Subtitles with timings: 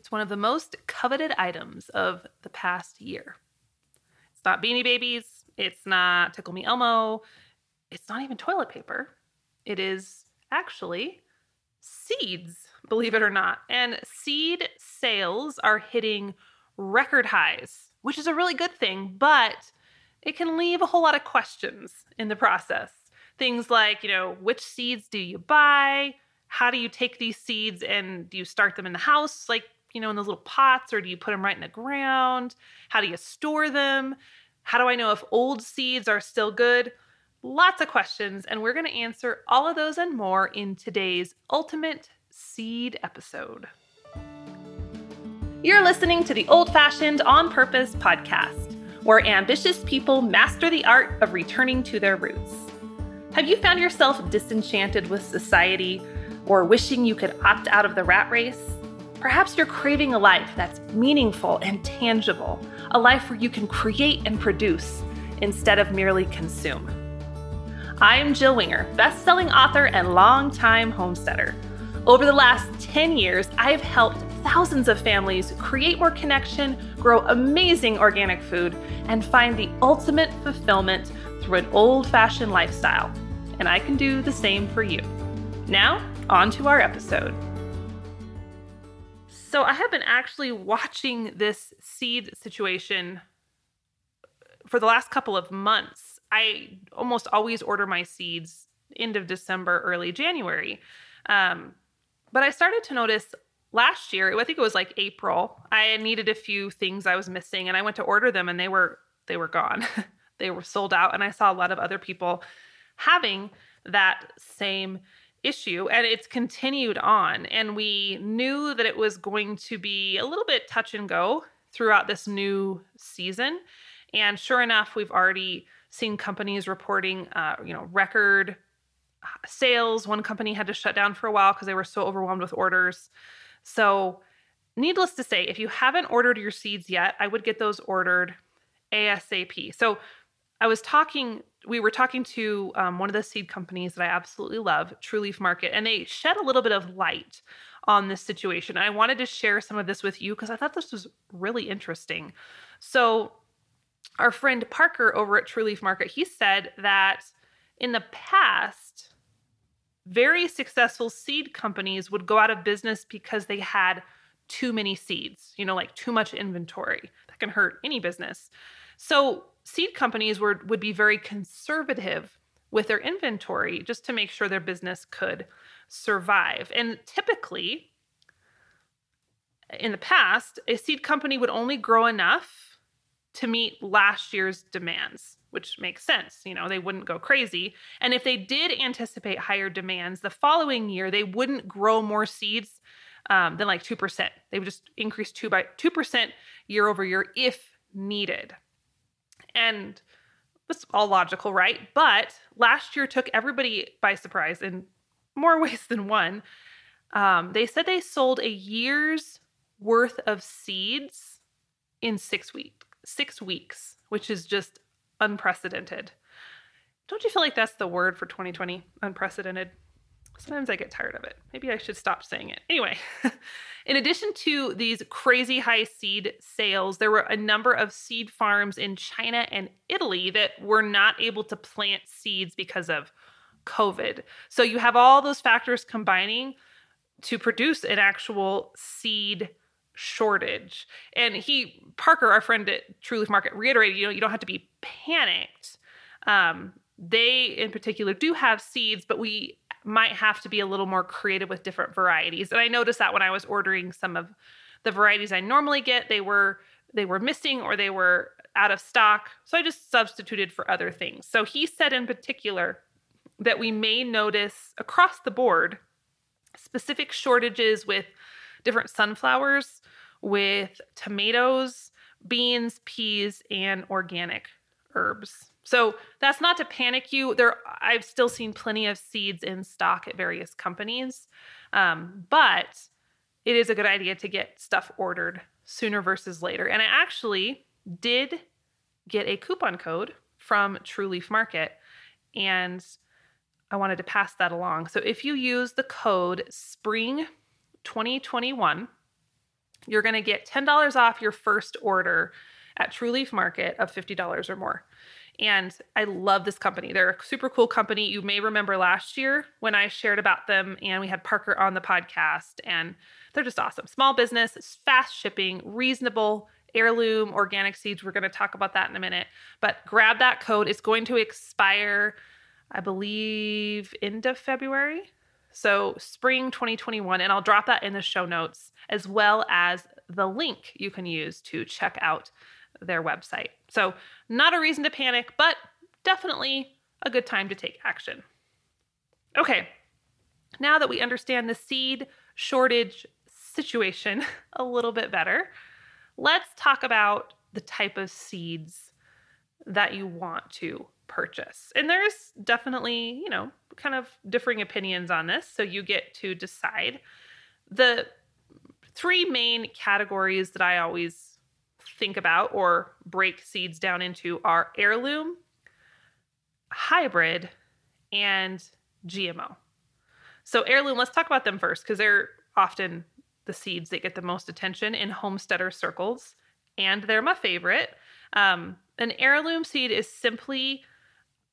[0.00, 3.36] It's one of the most coveted items of the past year.
[4.32, 7.20] It's not beanie babies, it's not Tickle Me Elmo,
[7.90, 9.10] it's not even toilet paper.
[9.66, 11.20] It is actually
[11.80, 13.58] seeds, believe it or not.
[13.68, 16.32] And seed sales are hitting
[16.78, 19.70] record highs, which is a really good thing, but
[20.22, 22.90] it can leave a whole lot of questions in the process.
[23.38, 26.14] Things like, you know, which seeds do you buy?
[26.46, 29.64] How do you take these seeds and do you start them in the house, like,
[29.92, 32.54] you know, in those little pots, or do you put them right in the ground?
[32.88, 34.14] How do you store them?
[34.62, 36.92] How do I know if old seeds are still good?
[37.42, 41.34] Lots of questions, and we're going to answer all of those and more in today's
[41.50, 43.66] Ultimate Seed episode.
[45.62, 51.20] You're listening to the Old Fashioned On Purpose podcast, where ambitious people master the art
[51.22, 52.52] of returning to their roots.
[53.32, 56.02] Have you found yourself disenchanted with society
[56.46, 58.60] or wishing you could opt out of the rat race?
[59.20, 62.58] Perhaps you're craving a life that's meaningful and tangible,
[62.92, 65.02] a life where you can create and produce
[65.42, 66.88] instead of merely consume.
[68.00, 71.54] I'm Jill Winger, best-selling author and longtime homesteader.
[72.06, 77.98] Over the last 10 years, I've helped thousands of families create more connection, grow amazing
[77.98, 78.74] organic food,
[79.04, 81.12] and find the ultimate fulfillment
[81.42, 83.12] through an old-fashioned lifestyle.
[83.58, 85.02] And I can do the same for you.
[85.68, 87.34] Now, on to our episode.
[89.50, 93.20] So, I have been actually watching this seed situation
[94.66, 99.80] for the last couple of months I almost always order my seeds end of December,
[99.80, 100.80] early January.
[101.26, 101.74] Um,
[102.32, 103.26] but I started to notice
[103.72, 107.28] last year, I think it was like April, I needed a few things I was
[107.28, 109.86] missing and I went to order them and they were they were gone.
[110.38, 112.42] they were sold out and I saw a lot of other people
[112.96, 113.50] having
[113.86, 115.00] that same
[115.42, 120.24] issue and it's continued on and we knew that it was going to be a
[120.24, 123.58] little bit touch and go throughout this new season
[124.12, 128.56] and sure enough we've already seen companies reporting, uh, you know, record
[129.46, 130.06] sales.
[130.06, 132.54] One company had to shut down for a while because they were so overwhelmed with
[132.54, 133.10] orders.
[133.64, 134.20] So,
[134.76, 138.34] needless to say, if you haven't ordered your seeds yet, I would get those ordered
[138.92, 139.74] ASAP.
[139.74, 139.98] So,
[140.60, 144.14] I was talking, we were talking to um, one of the seed companies that I
[144.14, 147.42] absolutely love, True Leaf Market, and they shed a little bit of light
[147.84, 148.76] on this situation.
[148.76, 151.68] I wanted to share some of this with you because I thought this was really
[151.68, 152.32] interesting.
[152.78, 153.32] So,
[154.18, 157.22] our friend Parker over at True Leaf Market, he said that
[157.78, 159.14] in the past,
[160.06, 164.02] very successful seed companies would go out of business because they had
[164.48, 167.10] too many seeds, you know, like too much inventory.
[167.28, 168.50] That can hurt any business.
[168.96, 172.38] So, seed companies were, would be very conservative
[172.70, 175.46] with their inventory just to make sure their business could
[175.88, 176.70] survive.
[176.74, 177.90] And typically,
[179.78, 182.78] in the past, a seed company would only grow enough
[183.34, 186.40] to meet last year's demands, which makes sense.
[186.44, 187.74] You know, they wouldn't go crazy.
[188.00, 192.80] And if they did anticipate higher demands the following year, they wouldn't grow more seeds
[193.28, 194.28] um, than like 2%.
[194.50, 196.26] They would just increase two by 2%
[196.66, 198.54] year over year if needed.
[199.54, 200.00] And
[200.68, 201.80] that's all logical, right?
[201.94, 204.84] But last year took everybody by surprise in
[205.34, 206.42] more ways than one.
[207.12, 209.40] Um, they said they sold a year's
[209.80, 211.40] worth of seeds
[212.02, 214.78] in six weeks six weeks, which is just
[215.20, 216.12] unprecedented.
[217.08, 218.84] Don't you feel like that's the word for 2020?
[219.02, 219.70] Unprecedented.
[220.40, 221.36] Sometimes I get tired of it.
[221.52, 222.60] Maybe I should stop saying it.
[222.70, 222.96] Anyway,
[223.86, 228.78] in addition to these crazy high seed sales, there were a number of seed farms
[228.78, 233.12] in China and Italy that were not able to plant seeds because of
[233.66, 234.22] COVID.
[234.48, 236.54] So you have all those factors combining
[237.22, 239.50] to produce an actual seed
[239.94, 240.88] shortage.
[241.12, 244.40] And he, Parker, our friend at True Leaf Market, reiterated, you know, you don't have
[244.40, 245.76] to be panicked.
[246.26, 250.86] Um, they, in particular, do have seeds, but we might have to be a little
[250.86, 252.50] more creative with different varieties.
[252.50, 254.28] And I noticed that when I was ordering some of
[254.82, 256.60] the varieties I normally get, they were
[256.92, 259.30] they were missing or they were out of stock.
[259.44, 261.26] So I just substituted for other things.
[261.26, 262.78] So he said in particular
[263.38, 265.78] that we may notice across the board
[266.56, 268.06] specific shortages with
[268.64, 269.80] different sunflowers
[270.22, 271.92] with tomatoes,
[272.26, 274.48] beans, peas, and organic
[274.94, 275.49] herbs.
[275.70, 277.32] So that's not to panic you.
[277.36, 281.28] There, I've still seen plenty of seeds in stock at various companies,
[281.72, 282.88] um, but
[283.44, 286.66] it is a good idea to get stuff ordered sooner versus later.
[286.66, 287.66] And I actually
[288.00, 288.40] did
[289.08, 291.70] get a coupon code from True Leaf Market,
[292.34, 292.84] and
[293.70, 294.88] I wanted to pass that along.
[294.88, 297.26] So if you use the code SPRING
[297.84, 298.88] 2021,
[299.86, 302.32] you're going to get $10 off your first order
[302.76, 304.84] at True Leaf Market of $50 or more.
[305.40, 306.92] And I love this company.
[306.92, 308.06] They're a super cool company.
[308.06, 311.72] You may remember last year when I shared about them and we had Parker on
[311.72, 312.94] the podcast, and
[313.32, 313.86] they're just awesome.
[313.86, 318.04] Small business, fast shipping, reasonable heirloom organic seeds.
[318.04, 319.26] We're going to talk about that in a minute.
[319.60, 320.68] But grab that code.
[320.68, 322.14] It's going to expire,
[322.70, 325.10] I believe, end of February.
[325.52, 327.22] So spring 2021.
[327.22, 331.06] And I'll drop that in the show notes as well as the link you can
[331.06, 332.30] use to check out
[332.80, 333.48] their website.
[333.68, 333.94] So,
[334.30, 335.56] not a reason to panic, but
[336.04, 336.72] definitely
[337.02, 338.22] a good time to take action.
[339.36, 339.68] Okay,
[340.58, 342.06] now that we understand the seed
[342.36, 344.24] shortage situation
[344.54, 345.50] a little bit better,
[346.16, 348.92] let's talk about the type of seeds
[349.66, 351.72] that you want to purchase.
[351.74, 356.34] And there's definitely, you know, kind of differing opinions on this, so you get to
[356.34, 357.00] decide.
[357.70, 358.06] The
[358.94, 361.29] three main categories that I always
[361.98, 365.36] think about or break seeds down into are heirloom,
[366.72, 367.48] hybrid,
[368.12, 368.62] and
[369.06, 369.56] GMO.
[370.44, 373.04] So, heirloom, let's talk about them first because they're often
[373.46, 376.34] the seeds that get the most attention in homesteader circles,
[376.78, 377.90] and they're my favorite.
[378.32, 380.82] Um, an heirloom seed is simply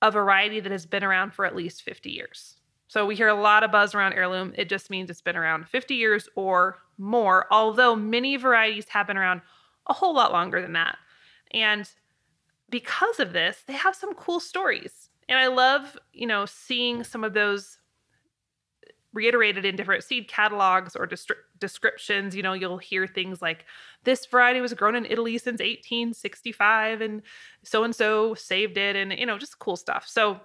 [0.01, 2.57] a variety that has been around for at least 50 years.
[2.87, 4.53] So we hear a lot of buzz around heirloom.
[4.55, 9.17] It just means it's been around 50 years or more, although many varieties have been
[9.17, 9.41] around
[9.87, 10.97] a whole lot longer than that.
[11.51, 11.89] And
[12.69, 15.09] because of this, they have some cool stories.
[15.29, 17.77] And I love, you know, seeing some of those
[19.13, 21.09] reiterated in different seed catalogs or
[21.59, 22.35] descriptions.
[22.35, 23.65] You know, you'll hear things like
[24.03, 27.21] this variety was grown in Italy since 1865 and
[27.63, 30.07] so and so saved it and you know, just cool stuff.
[30.07, 30.39] So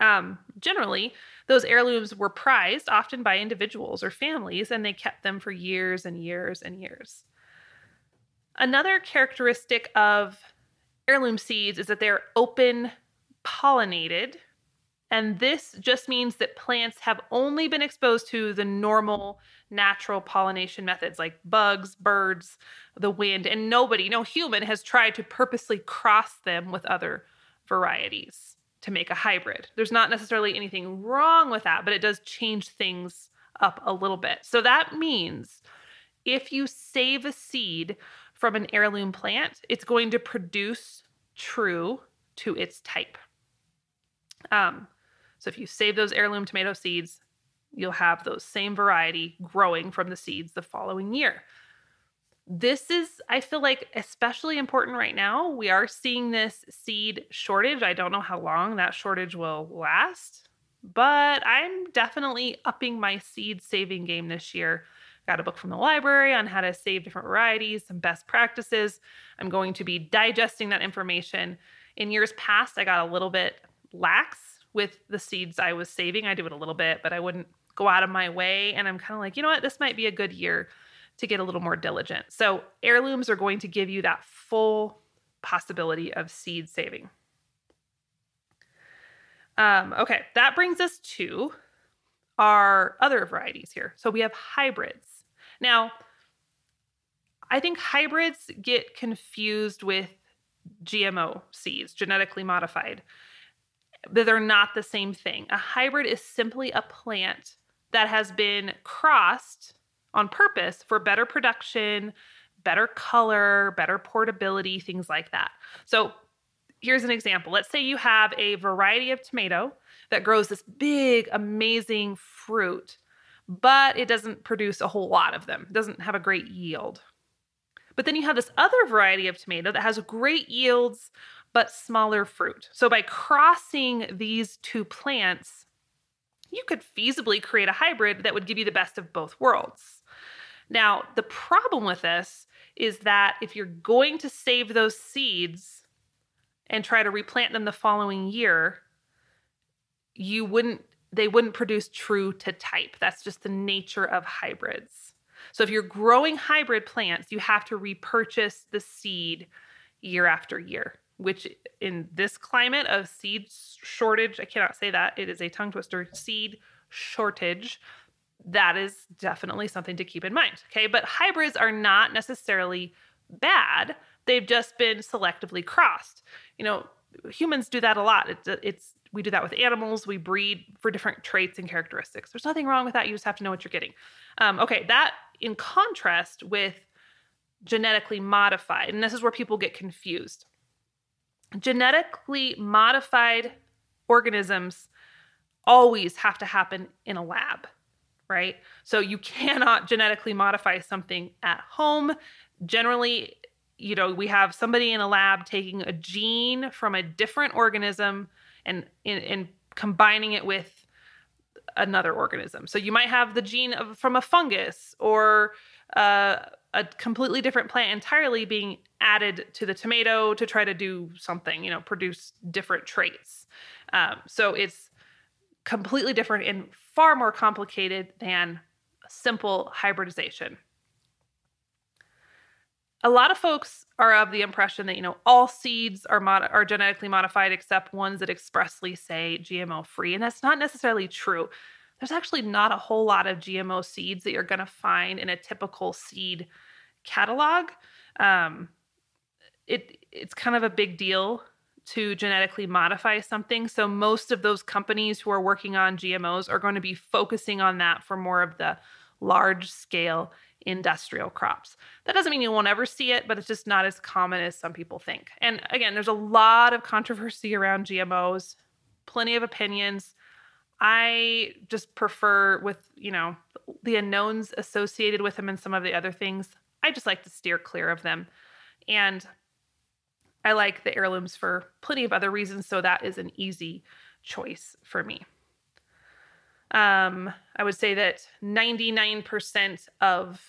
[0.00, 1.14] um generally
[1.46, 6.04] those heirlooms were prized often by individuals or families and they kept them for years
[6.04, 7.24] and years and years.
[8.58, 10.38] Another characteristic of
[11.06, 12.90] heirloom seeds is that they're open
[13.44, 14.36] pollinated.
[15.10, 19.40] And this just means that plants have only been exposed to the normal
[19.70, 22.58] natural pollination methods like bugs, birds,
[22.98, 27.24] the wind, and nobody, no human, has tried to purposely cross them with other
[27.66, 29.68] varieties to make a hybrid.
[29.76, 33.30] There's not necessarily anything wrong with that, but it does change things
[33.60, 34.40] up a little bit.
[34.42, 35.62] So that means
[36.24, 37.96] if you save a seed
[38.38, 41.02] from an heirloom plant, it's going to produce
[41.34, 42.00] true
[42.36, 43.18] to its type.
[44.52, 44.86] Um,
[45.38, 47.20] so if you save those heirloom tomato seeds,
[47.74, 51.42] you'll have those same variety growing from the seeds the following year.
[52.46, 55.50] This is, I feel like, especially important right now.
[55.50, 57.82] We are seeing this seed shortage.
[57.82, 60.48] I don't know how long that shortage will last,
[60.82, 64.84] but I'm definitely upping my seed saving game this year
[65.28, 69.00] got a book from the library on how to save different varieties, some best practices.
[69.38, 71.58] I'm going to be digesting that information.
[71.96, 73.56] In years past, I got a little bit
[73.92, 74.38] lax
[74.72, 76.26] with the seeds I was saving.
[76.26, 77.46] I do it a little bit, but I wouldn't
[77.76, 78.72] go out of my way.
[78.72, 79.62] And I'm kind of like, you know what?
[79.62, 80.68] This might be a good year
[81.18, 82.26] to get a little more diligent.
[82.30, 85.00] So, heirlooms are going to give you that full
[85.42, 87.10] possibility of seed saving.
[89.58, 91.52] Um, okay, that brings us to
[92.38, 93.92] our other varieties here.
[93.96, 95.17] So we have hybrids.
[95.60, 95.90] Now,
[97.50, 100.08] I think hybrids get confused with
[100.84, 103.02] GMO seeds, genetically modified,
[104.10, 105.46] they're not the same thing.
[105.50, 107.56] A hybrid is simply a plant
[107.92, 109.74] that has been crossed
[110.14, 112.12] on purpose for better production,
[112.64, 115.50] better color, better portability, things like that.
[115.84, 116.12] So,
[116.80, 117.52] here's an example.
[117.52, 119.72] Let's say you have a variety of tomato
[120.10, 122.98] that grows this big, amazing fruit
[123.48, 125.66] but it doesn't produce a whole lot of them.
[125.68, 127.00] It doesn't have a great yield.
[127.96, 131.10] But then you have this other variety of tomato that has great yields
[131.52, 132.68] but smaller fruit.
[132.72, 135.66] So by crossing these two plants,
[136.50, 140.02] you could feasibly create a hybrid that would give you the best of both worlds.
[140.70, 145.86] Now, the problem with this is that if you're going to save those seeds
[146.68, 148.78] and try to replant them the following year,
[150.14, 152.96] you wouldn't they wouldn't produce true to type.
[153.00, 155.14] That's just the nature of hybrids.
[155.52, 159.46] So if you're growing hybrid plants, you have to repurchase the seed
[160.00, 161.48] year after year, which
[161.80, 163.46] in this climate of seed
[163.82, 165.14] shortage, I cannot say that.
[165.16, 167.80] It is a tongue twister seed shortage.
[168.44, 170.62] That is definitely something to keep in mind.
[170.70, 170.86] Okay.
[170.86, 172.92] But hybrids are not necessarily
[173.30, 173.96] bad,
[174.26, 176.22] they've just been selectively crossed.
[176.58, 176.86] You know,
[177.30, 178.28] humans do that a lot.
[178.30, 180.06] It's, it's we do that with animals.
[180.06, 182.30] We breed for different traits and characteristics.
[182.30, 183.06] There's nothing wrong with that.
[183.06, 183.92] You just have to know what you're getting.
[184.38, 186.74] Um, okay, that in contrast with
[187.64, 190.44] genetically modified, and this is where people get confused.
[191.58, 193.52] Genetically modified
[194.08, 194.88] organisms
[195.64, 197.66] always have to happen in a lab,
[198.28, 198.56] right?
[198.84, 202.12] So you cannot genetically modify something at home.
[202.64, 203.34] Generally,
[203.76, 208.28] you know, we have somebody in a lab taking a gene from a different organism
[208.68, 210.86] and and, combining it with
[211.76, 212.66] another organism.
[212.66, 215.52] So you might have the gene of, from a fungus or
[215.96, 216.36] uh,
[216.74, 221.62] a completely different plant entirely being added to the tomato to try to do something,
[221.62, 223.46] you know, produce different traits.
[223.92, 224.90] Um, so it's
[225.64, 228.58] completely different and far more complicated than
[229.08, 230.58] simple hybridization
[233.04, 236.48] a lot of folks are of the impression that you know all seeds are mod-
[236.50, 241.48] are genetically modified except ones that expressly say GMO free, and that's not necessarily true.
[242.00, 245.28] There's actually not a whole lot of GMO seeds that you're going to find in
[245.28, 246.46] a typical seed
[247.04, 247.70] catalog.
[248.20, 248.68] Um,
[249.66, 251.42] it it's kind of a big deal
[251.86, 253.66] to genetically modify something.
[253.66, 257.60] So most of those companies who are working on GMOs are going to be focusing
[257.60, 258.76] on that for more of the
[259.20, 260.32] large scale
[260.62, 261.76] industrial crops.
[262.04, 264.56] That doesn't mean you won't ever see it, but it's just not as common as
[264.56, 265.30] some people think.
[265.38, 268.56] And again, there's a lot of controversy around GMOs,
[269.06, 270.14] plenty of opinions.
[270.80, 273.36] I just prefer with, you know,
[273.82, 276.48] the unknowns associated with them and some of the other things.
[276.82, 278.26] I just like to steer clear of them.
[278.86, 279.24] And
[280.44, 283.82] I like the heirlooms for plenty of other reasons, so that is an easy
[284.22, 285.22] choice for me.
[286.72, 290.40] Um, I would say that 99% of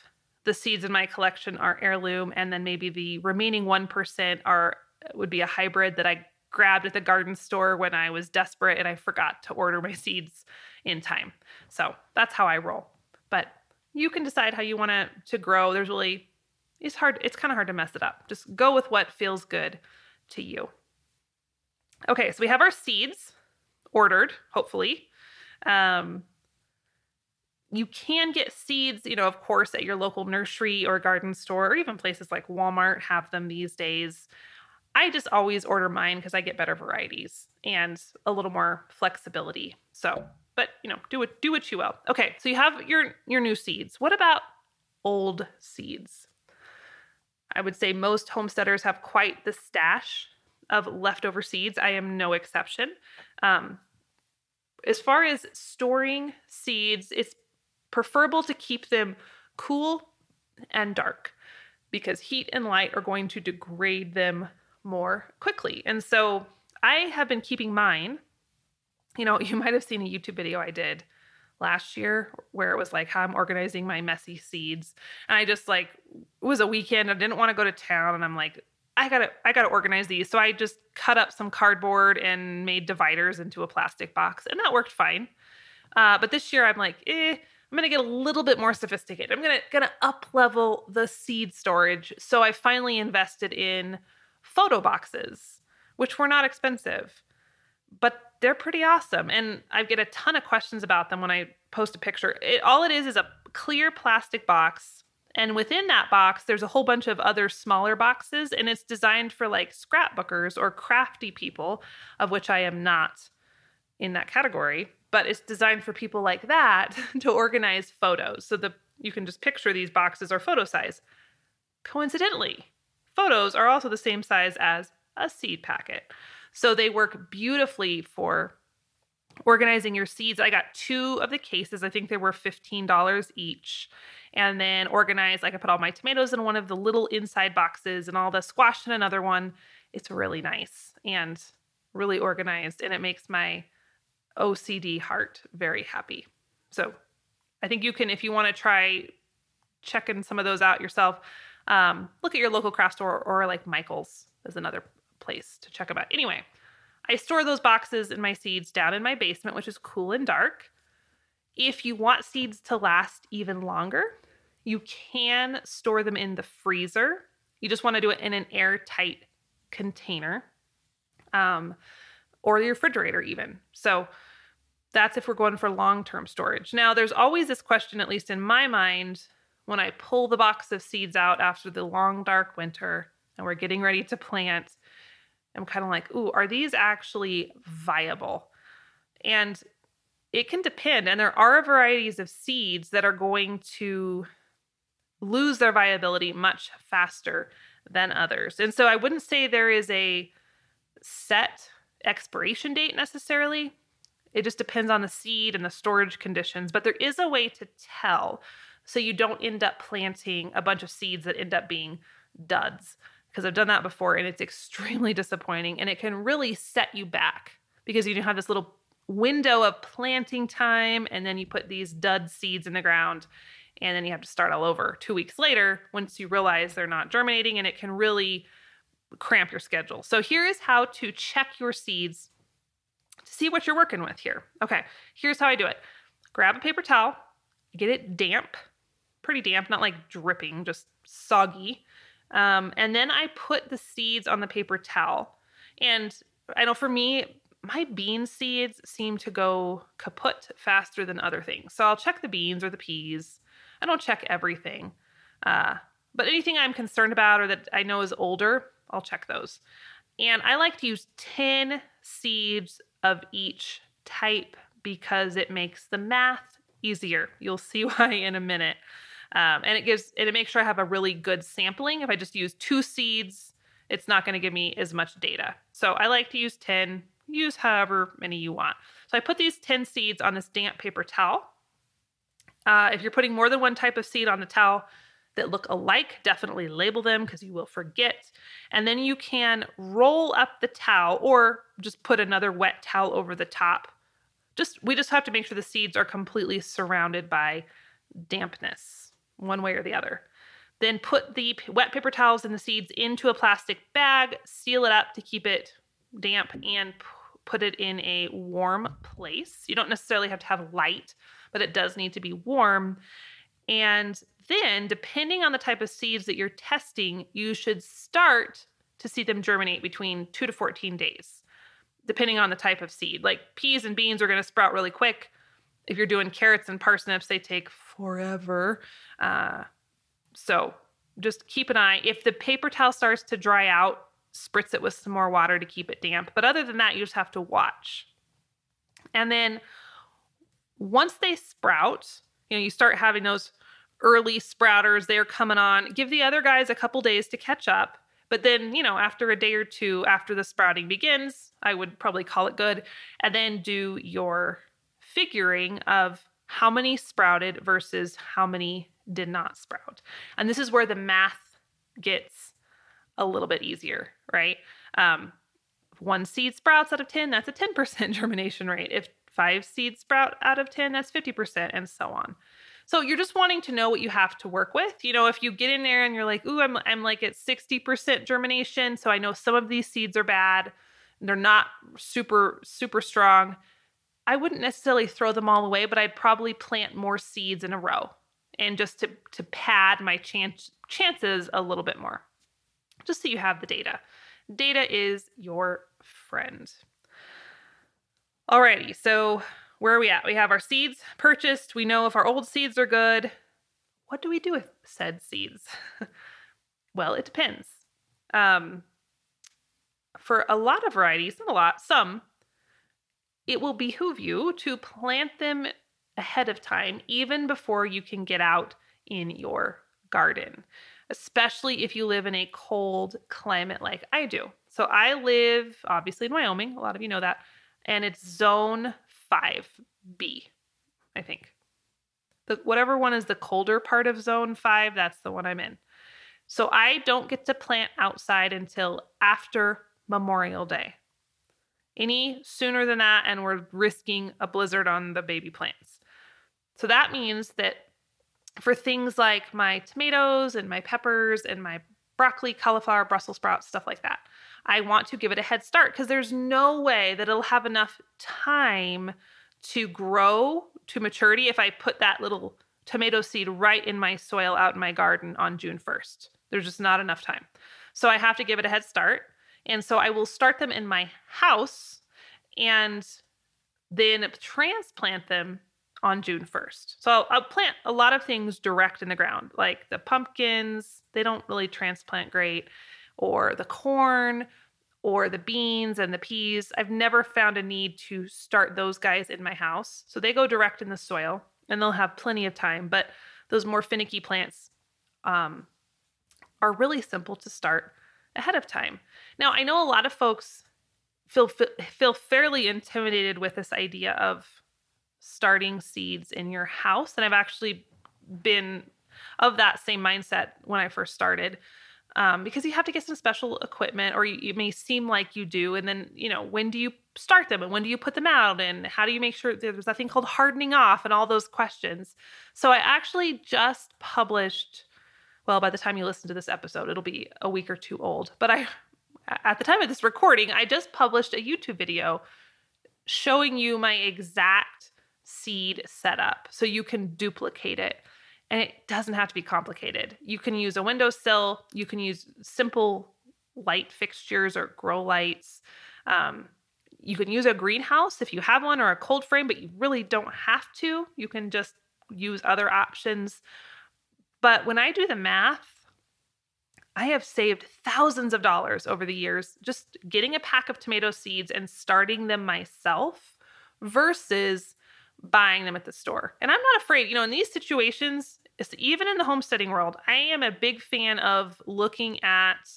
[0.46, 4.78] the seeds in my collection are heirloom, and then maybe the remaining 1% are
[5.14, 8.78] would be a hybrid that I grabbed at the garden store when I was desperate
[8.78, 10.46] and I forgot to order my seeds
[10.84, 11.32] in time.
[11.70, 12.88] So that's how I roll.
[13.30, 13.48] But
[13.94, 15.74] you can decide how you want to to grow.
[15.74, 16.28] There's really
[16.80, 18.28] it's hard it's kind of hard to mess it up.
[18.28, 19.80] Just go with what feels good
[20.32, 20.70] to you.
[22.08, 23.34] Okay, so we have our seeds
[23.92, 25.09] ordered, hopefully.
[25.66, 26.24] Um,
[27.72, 31.68] you can get seeds, you know, of course, at your local nursery or garden store,
[31.68, 34.28] or even places like Walmart have them these days.
[34.96, 39.76] I just always order mine because I get better varieties and a little more flexibility.
[39.92, 40.24] So,
[40.56, 41.94] but you know, do it, do what you will.
[42.10, 44.00] Okay, so you have your your new seeds.
[44.00, 44.42] What about
[45.06, 46.28] old seeds?
[47.56, 50.28] I would say most homesteaders have quite the stash
[50.70, 51.78] of leftover seeds.
[51.78, 52.92] I am no exception.
[53.42, 53.80] Um,
[54.86, 57.36] as far as storing seeds, it's
[57.92, 59.16] preferable to keep them
[59.58, 60.10] cool
[60.72, 61.34] and dark
[61.92, 64.48] because heat and light are going to degrade them
[64.84, 65.82] more quickly.
[65.86, 66.46] And so
[66.84, 68.20] I have been keeping mine.
[69.18, 71.04] You know, you might have seen a YouTube video I did
[71.60, 74.96] last year where it was like how I'm organizing my messy seeds.
[75.28, 77.12] And I just like it was a weekend.
[77.12, 78.64] I didn't want to go to town and I'm like
[79.00, 80.30] I gotta I gotta organize these.
[80.30, 84.60] So I just cut up some cardboard and made dividers into a plastic box, and
[84.60, 85.30] that worked fine.
[85.96, 89.32] Uh, but this year I'm like, eh, I'm gonna get a little bit more sophisticated.
[89.32, 92.14] I'm gonna gonna up level the seed storage.
[92.20, 94.00] So I finally invested in
[94.42, 95.62] photo boxes,
[95.96, 97.24] which were not expensive,
[98.02, 99.30] but they're pretty awesome.
[99.30, 102.38] And I get a ton of questions about them when I post a picture.
[102.42, 106.68] It, all it is is a clear plastic box and within that box, there's a
[106.68, 111.84] whole bunch of other smaller boxes, and it's designed for like scrapbookers or crafty people,
[112.20, 113.30] of which I am not
[114.00, 114.90] in that category.
[115.12, 118.46] But it's designed for people like that to organize photos.
[118.46, 121.02] So the you can just picture these boxes are photo size.
[121.84, 122.66] Coincidentally,
[123.16, 126.04] photos are also the same size as a seed packet.
[126.52, 128.59] So they work beautifully for
[129.46, 130.40] organizing your seeds.
[130.40, 131.84] I got two of the cases.
[131.84, 133.90] I think they were $15 each
[134.34, 135.44] and then organized.
[135.44, 138.32] Like I put all my tomatoes in one of the little inside boxes and all
[138.32, 139.54] the squash in another one.
[139.94, 141.42] It's really nice and
[141.94, 143.64] really organized, and it makes my
[144.38, 146.28] OCD heart very happy.
[146.70, 146.94] So
[147.64, 149.08] I think you can, if you want to try
[149.82, 151.20] checking some of those out yourself,
[151.68, 154.84] um, look at your local craft store or like Michael's is another
[155.20, 156.08] place to check them out.
[156.12, 156.42] Anyway,
[157.10, 160.28] I store those boxes and my seeds down in my basement, which is cool and
[160.28, 160.70] dark.
[161.56, 164.04] If you want seeds to last even longer,
[164.64, 167.26] you can store them in the freezer.
[167.62, 169.26] You just want to do it in an airtight
[169.72, 170.44] container
[171.34, 171.76] um,
[172.44, 173.60] or the refrigerator, even.
[173.74, 174.08] So
[174.94, 176.74] that's if we're going for long term storage.
[176.74, 179.24] Now, there's always this question, at least in my mind,
[179.66, 183.54] when I pull the box of seeds out after the long, dark winter and we're
[183.54, 184.76] getting ready to plant.
[185.56, 188.48] I'm kind of like, ooh, are these actually viable?
[189.24, 189.62] And
[190.32, 191.10] it can depend.
[191.10, 194.26] And there are varieties of seeds that are going to
[195.22, 197.50] lose their viability much faster
[197.90, 198.60] than others.
[198.60, 200.32] And so I wouldn't say there is a
[201.02, 201.70] set
[202.06, 203.74] expiration date necessarily.
[204.34, 207.50] It just depends on the seed and the storage conditions, but there is a way
[207.50, 207.68] to
[208.02, 208.42] tell
[208.86, 212.00] so you don't end up planting a bunch of seeds that end up being
[212.48, 212.98] duds.
[213.32, 217.06] Because I've done that before and it's extremely disappointing and it can really set you
[217.06, 217.52] back
[217.86, 218.76] because you have this little
[219.08, 223.26] window of planting time and then you put these dud seeds in the ground
[223.82, 226.88] and then you have to start all over two weeks later once you realize they're
[226.88, 228.46] not germinating and it can really
[229.18, 230.04] cramp your schedule.
[230.04, 232.30] So here is how to check your seeds
[233.26, 234.44] to see what you're working with here.
[234.64, 234.82] Okay,
[235.16, 235.78] here's how I do it.
[236.34, 237.16] Grab a paper towel,
[237.76, 238.56] get it damp,
[239.22, 241.84] pretty damp, not like dripping, just soggy.
[242.32, 245.38] Um, and then I put the seeds on the paper towel.
[245.80, 246.16] And
[246.56, 247.26] I know for me,
[247.64, 251.74] my bean seeds seem to go kaput faster than other things.
[251.74, 253.40] So I'll check the beans or the peas.
[253.82, 254.92] I don't check everything.
[255.46, 255.76] Uh,
[256.16, 259.60] but anything I'm concerned about or that I know is older, I'll check those.
[260.18, 266.60] And I like to use 10 seeds of each type because it makes the math
[266.82, 267.30] easier.
[267.40, 268.78] You'll see why in a minute.
[269.34, 272.02] Um, and it gives and it makes sure I have a really good sampling.
[272.02, 273.54] If I just use two seeds,
[273.90, 275.56] it's not going to give me as much data.
[275.72, 278.76] So I like to use 10, use however many you want.
[279.08, 281.44] So I put these 10 seeds on this damp paper towel.
[282.66, 284.84] Uh, if you're putting more than one type of seed on the towel
[285.36, 288.16] that look alike, definitely label them because you will forget.
[288.72, 293.36] And then you can roll up the towel or just put another wet towel over
[293.36, 293.88] the top.
[294.56, 297.64] Just we just have to make sure the seeds are completely surrounded by
[298.28, 299.09] dampness,
[299.40, 300.22] one way or the other.
[300.80, 304.92] Then put the wet paper towels and the seeds into a plastic bag, seal it
[304.92, 305.74] up to keep it
[306.20, 306.94] damp, and
[307.46, 309.66] put it in a warm place.
[309.68, 311.16] You don't necessarily have to have light,
[311.52, 312.98] but it does need to be warm.
[313.68, 318.66] And then, depending on the type of seeds that you're testing, you should start
[319.00, 321.44] to see them germinate between two to 14 days,
[322.06, 323.24] depending on the type of seed.
[323.24, 325.30] Like peas and beans are going to sprout really quick.
[325.90, 328.82] If you're doing carrots and parsnips, they take forever.
[329.20, 329.64] Uh,
[330.34, 330.74] so
[331.20, 332.00] just keep an eye.
[332.04, 335.66] If the paper towel starts to dry out, spritz it with some more water to
[335.66, 336.32] keep it damp.
[336.36, 338.08] But other than that, you just have to watch.
[339.14, 339.60] And then
[340.78, 343.52] once they sprout, you know, you start having those
[344.02, 345.92] early sprouters, they're coming on.
[345.94, 347.98] Give the other guys a couple days to catch up.
[348.30, 351.98] But then, you know, after a day or two after the sprouting begins, I would
[351.98, 352.84] probably call it good.
[353.22, 354.60] And then do your
[355.14, 360.02] figuring of how many sprouted versus how many did not sprout.
[360.38, 361.60] And this is where the math
[362.00, 362.54] gets
[363.18, 364.58] a little bit easier, right?
[364.98, 365.34] Um,
[366.00, 368.92] one seed sprouts out of 10, that's a 10% germination rate.
[368.92, 372.36] If five seeds sprout out of 10, that's 50%, and so on.
[372.86, 375.04] So you're just wanting to know what you have to work with.
[375.04, 377.36] You know, if you get in there and you're like, ooh, I'm, I'm like at
[377.36, 378.98] 60% germination.
[378.98, 380.72] So I know some of these seeds are bad.
[381.22, 381.68] They're not
[381.98, 383.56] super, super strong.
[384.30, 387.80] I wouldn't necessarily throw them all away, but I'd probably plant more seeds in a
[387.80, 388.12] row
[388.60, 392.22] and just to, to pad my chance, chances a little bit more,
[393.06, 394.00] just so you have the data.
[394.56, 396.72] Data is your friend.
[398.52, 399.42] Alrighty, so
[399.80, 400.26] where are we at?
[400.26, 401.74] We have our seeds purchased.
[401.74, 403.32] We know if our old seeds are good.
[404.10, 405.64] What do we do with said seeds?
[406.94, 407.66] well, it depends.
[408.32, 408.84] Um,
[410.20, 412.22] for a lot of varieties, not a lot, some,
[413.50, 415.66] it will behoove you to plant them
[416.18, 418.76] ahead of time, even before you can get out
[419.08, 419.80] in your
[420.12, 420.64] garden,
[421.10, 424.52] especially if you live in a cold climate like I do.
[424.70, 427.38] So I live obviously in Wyoming, a lot of you know that,
[427.86, 428.94] and it's zone
[429.34, 430.44] 5B,
[431.16, 431.52] I think.
[432.46, 435.80] The, whatever one is the colder part of zone 5, that's the one I'm in.
[436.46, 440.94] So I don't get to plant outside until after Memorial Day.
[441.98, 446.00] Any sooner than that, and we're risking a blizzard on the baby plants.
[446.78, 447.76] So that means that
[448.60, 451.82] for things like my tomatoes and my peppers and my
[452.18, 454.20] broccoli, cauliflower, Brussels sprouts, stuff like that,
[454.66, 457.66] I want to give it a head start because there's no way that it'll have
[457.66, 459.14] enough time
[459.62, 464.56] to grow to maturity if I put that little tomato seed right in my soil
[464.56, 466.30] out in my garden on June 1st.
[466.50, 467.46] There's just not enough time.
[467.94, 469.22] So I have to give it a head start.
[469.70, 472.02] And so I will start them in my house
[472.58, 473.08] and
[473.92, 475.60] then transplant them
[476.02, 476.96] on June 1st.
[477.00, 481.04] So I'll, I'll, plant a lot of things direct in the ground, like the pumpkins,
[481.14, 482.68] they don't really transplant great
[483.18, 484.48] or the corn
[485.04, 486.72] or the beans and the peas.
[486.78, 490.04] I've never found a need to start those guys in my house.
[490.08, 492.88] So they go direct in the soil and they'll have plenty of time.
[492.88, 493.08] But
[493.50, 494.72] those more finicky plants
[495.26, 495.68] um,
[496.62, 497.94] are really simple to start
[498.36, 499.00] ahead of time.
[499.40, 500.64] Now, I know a lot of folks
[501.28, 504.48] feel feel fairly intimidated with this idea of
[505.20, 507.86] starting seeds in your house and I've actually
[508.42, 508.84] been
[509.40, 511.58] of that same mindset when I first started.
[512.16, 515.36] Um, because you have to get some special equipment, or you, you, may seem like
[515.36, 515.76] you do.
[515.76, 518.26] And then, you know, when do you start them and when do you put them
[518.26, 518.60] out?
[518.60, 521.48] And how do you make sure there's that thing called hardening off and all those
[521.48, 522.16] questions?
[522.56, 524.86] So I actually just published,
[525.46, 528.00] well, by the time you listen to this episode, it'll be a week or two
[528.00, 528.32] old.
[528.40, 528.68] But I,
[529.44, 532.22] at the time of this recording, I just published a YouTube video
[533.06, 534.92] showing you my exact
[535.24, 537.98] seed setup so you can duplicate it.
[538.52, 540.18] And it doesn't have to be complicated.
[540.22, 543.14] You can use a windowsill, you can use simple
[543.56, 545.62] light fixtures or grow lights.
[546.08, 546.50] Um,
[547.02, 549.70] you can use a greenhouse if you have one or a cold frame, but you
[549.78, 551.06] really don't have to.
[551.16, 551.74] You can just
[552.10, 553.42] use other options.
[554.42, 555.79] But when I do the math,
[557.00, 561.12] I have saved thousands of dollars over the years just getting a pack of tomato
[561.12, 563.38] seeds and starting them myself
[563.82, 564.76] versus
[565.24, 566.36] buying them at the store.
[566.42, 568.40] And I'm not afraid, you know, in these situations,
[568.78, 572.70] even in the homesteading world, I am a big fan of looking at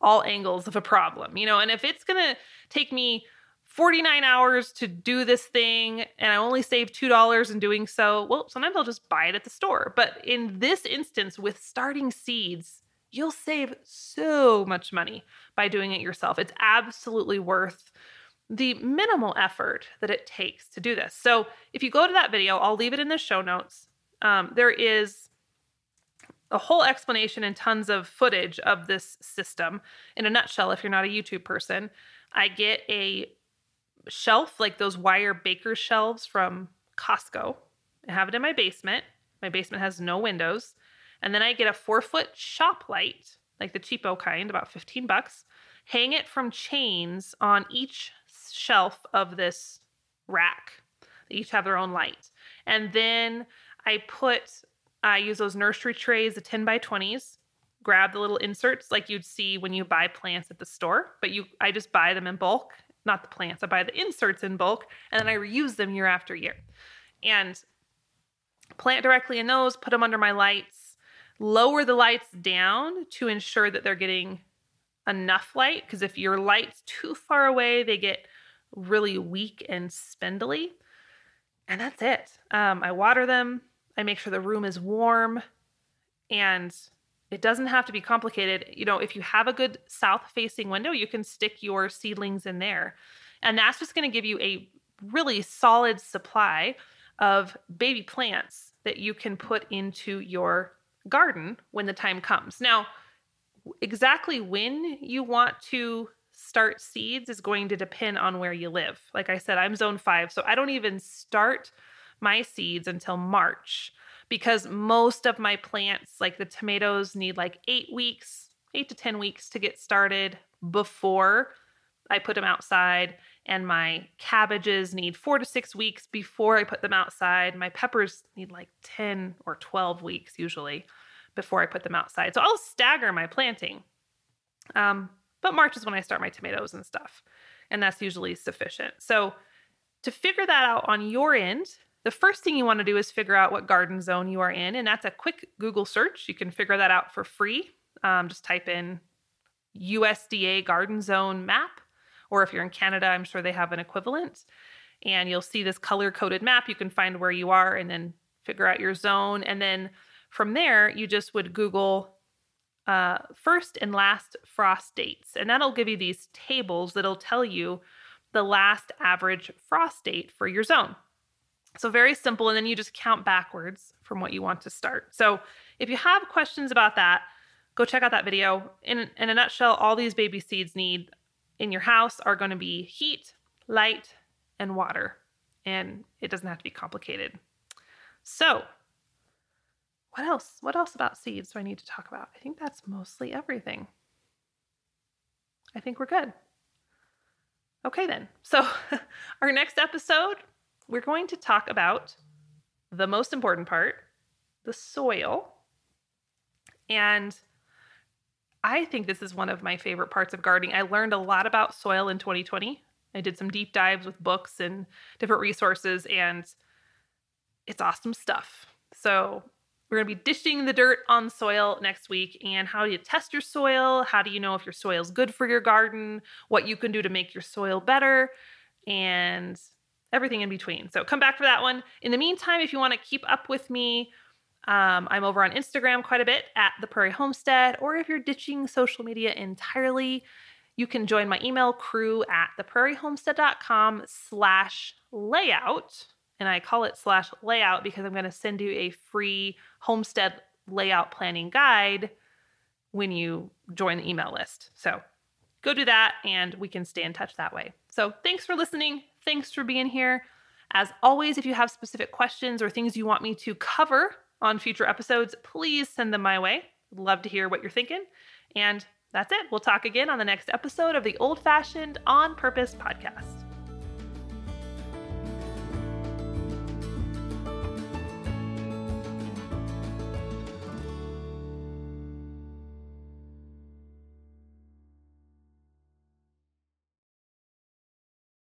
[0.00, 3.26] all angles of a problem, you know, and if it's going to take me
[3.64, 8.48] 49 hours to do this thing and I only save $2 in doing so, well,
[8.48, 9.92] sometimes I'll just buy it at the store.
[9.96, 12.84] But in this instance, with starting seeds,
[13.16, 15.24] you'll save so much money
[15.56, 16.38] by doing it yourself.
[16.38, 17.90] It's absolutely worth
[18.48, 21.14] the minimal effort that it takes to do this.
[21.14, 23.88] So if you go to that video, I'll leave it in the show notes.
[24.22, 25.30] Um, there is
[26.50, 29.80] a whole explanation and tons of footage of this system.
[30.16, 31.90] In a nutshell, if you're not a YouTube person,
[32.32, 33.32] I get a
[34.08, 37.56] shelf like those wire baker shelves from Costco.
[38.08, 39.04] I have it in my basement.
[39.42, 40.74] My basement has no windows.
[41.22, 45.06] And then I get a four foot shop light, like the cheapo kind, about 15
[45.06, 45.44] bucks,
[45.86, 48.12] hang it from chains on each
[48.52, 49.80] shelf of this
[50.28, 50.72] rack.
[51.28, 52.30] They each have their own light.
[52.66, 53.46] And then
[53.84, 54.62] I put,
[55.02, 57.38] I use those nursery trays, the 10 by 20s,
[57.82, 61.30] grab the little inserts like you'd see when you buy plants at the store, but
[61.30, 62.72] you, I just buy them in bulk,
[63.04, 63.62] not the plants.
[63.62, 66.56] I buy the inserts in bulk and then I reuse them year after year.
[67.22, 67.60] And
[68.76, 70.85] plant directly in those, put them under my lights,
[71.38, 74.40] lower the lights down to ensure that they're getting
[75.06, 75.84] enough light.
[75.86, 78.26] Because if your light's too far away, they get
[78.74, 80.72] really weak and spindly.
[81.68, 82.30] And that's it.
[82.50, 83.62] Um, I water them.
[83.96, 85.42] I make sure the room is warm.
[86.30, 86.74] And
[87.30, 88.66] it doesn't have to be complicated.
[88.72, 92.46] You know, if you have a good south facing window, you can stick your seedlings
[92.46, 92.94] in there.
[93.42, 94.68] And that's just going to give you a
[95.02, 96.76] really solid supply
[97.18, 100.75] of baby plants that you can put into your
[101.08, 102.60] garden when the time comes.
[102.60, 102.86] Now,
[103.80, 109.00] exactly when you want to start seeds is going to depend on where you live.
[109.14, 111.70] Like I said, I'm zone five, so I don't even start
[112.20, 113.92] my seeds until March
[114.28, 119.18] because most of my plants, like the tomatoes, need like eight weeks, eight to 10
[119.18, 120.38] weeks to get started
[120.70, 121.52] before
[122.10, 123.16] I put them outside.
[123.46, 127.54] And my cabbages need four to six weeks before I put them outside.
[127.54, 130.84] My peppers need like 10 or 12 weeks usually
[131.36, 132.34] before I put them outside.
[132.34, 133.84] So I'll stagger my planting.
[134.74, 135.08] Um,
[135.42, 137.22] but March is when I start my tomatoes and stuff.
[137.70, 138.94] And that's usually sufficient.
[138.98, 139.32] So
[140.02, 141.66] to figure that out on your end,
[142.04, 144.50] the first thing you want to do is figure out what garden zone you are
[144.50, 144.74] in.
[144.74, 146.24] And that's a quick Google search.
[146.26, 147.70] You can figure that out for free.
[148.02, 149.00] Um, just type in
[149.80, 151.80] USDA garden zone map.
[152.30, 154.44] Or if you're in Canada, I'm sure they have an equivalent.
[155.04, 156.68] And you'll see this color coded map.
[156.68, 159.42] You can find where you are and then figure out your zone.
[159.42, 159.90] And then
[160.30, 162.16] from there, you just would Google
[162.86, 165.36] uh, first and last frost dates.
[165.36, 167.80] And that'll give you these tables that'll tell you
[168.32, 170.94] the last average frost date for your zone.
[171.78, 172.48] So, very simple.
[172.48, 175.14] And then you just count backwards from what you want to start.
[175.14, 175.40] So,
[175.78, 177.22] if you have questions about that,
[177.74, 178.70] go check out that video.
[178.82, 181.10] In, in a nutshell, all these baby seeds need
[181.58, 183.34] in your house are going to be heat,
[183.68, 184.14] light,
[184.58, 185.16] and water.
[185.64, 187.38] And it doesn't have to be complicated.
[188.22, 188.62] So,
[190.12, 190.58] what else?
[190.60, 192.28] What else about seeds do I need to talk about?
[192.34, 193.86] I think that's mostly everything.
[195.74, 196.32] I think we're good.
[197.84, 198.28] Okay, then.
[198.42, 198.66] So,
[199.42, 200.36] our next episode,
[200.88, 202.14] we're going to talk about
[202.90, 203.96] the most important part
[204.64, 205.52] the soil.
[206.88, 207.36] And
[208.64, 210.74] I think this is one of my favorite parts of gardening.
[210.74, 212.82] I learned a lot about soil in 2020.
[213.14, 214.86] I did some deep dives with books and
[215.18, 216.44] different resources, and
[217.66, 218.66] it's awesome stuff.
[218.94, 219.42] So,
[219.90, 222.98] we're going to be dishing the dirt on soil next week and how do you
[222.98, 224.02] test your soil?
[224.02, 226.22] How do you know if your soil is good for your garden?
[226.48, 228.30] What you can do to make your soil better
[228.86, 229.60] and
[230.12, 230.90] everything in between.
[230.90, 231.82] So come back for that one.
[232.02, 234.10] In the meantime, if you want to keep up with me,
[234.66, 238.18] um, I'm over on Instagram quite a bit at the Prairie Homestead, or if you're
[238.18, 240.24] ditching social media entirely,
[240.76, 246.06] you can join my email crew at theprairiehomestead.com slash layout.
[246.38, 250.42] And I call it slash layout because I'm going to send you a free homestead
[250.68, 252.10] layout planning guide
[252.90, 254.70] when you join the email list.
[254.74, 255.00] So
[255.62, 257.72] go do that and we can stay in touch that way.
[257.88, 259.02] So thanks for listening.
[259.24, 260.24] Thanks for being here.
[260.72, 264.58] As always, if you have specific questions or things you want me to cover on
[264.58, 266.62] future episodes, please send them my way.
[266.94, 268.04] love to hear what you're thinking.
[268.54, 269.46] And that's it.
[269.50, 273.45] We'll talk again on the next episode of the Old Fashioned On Purpose podcast.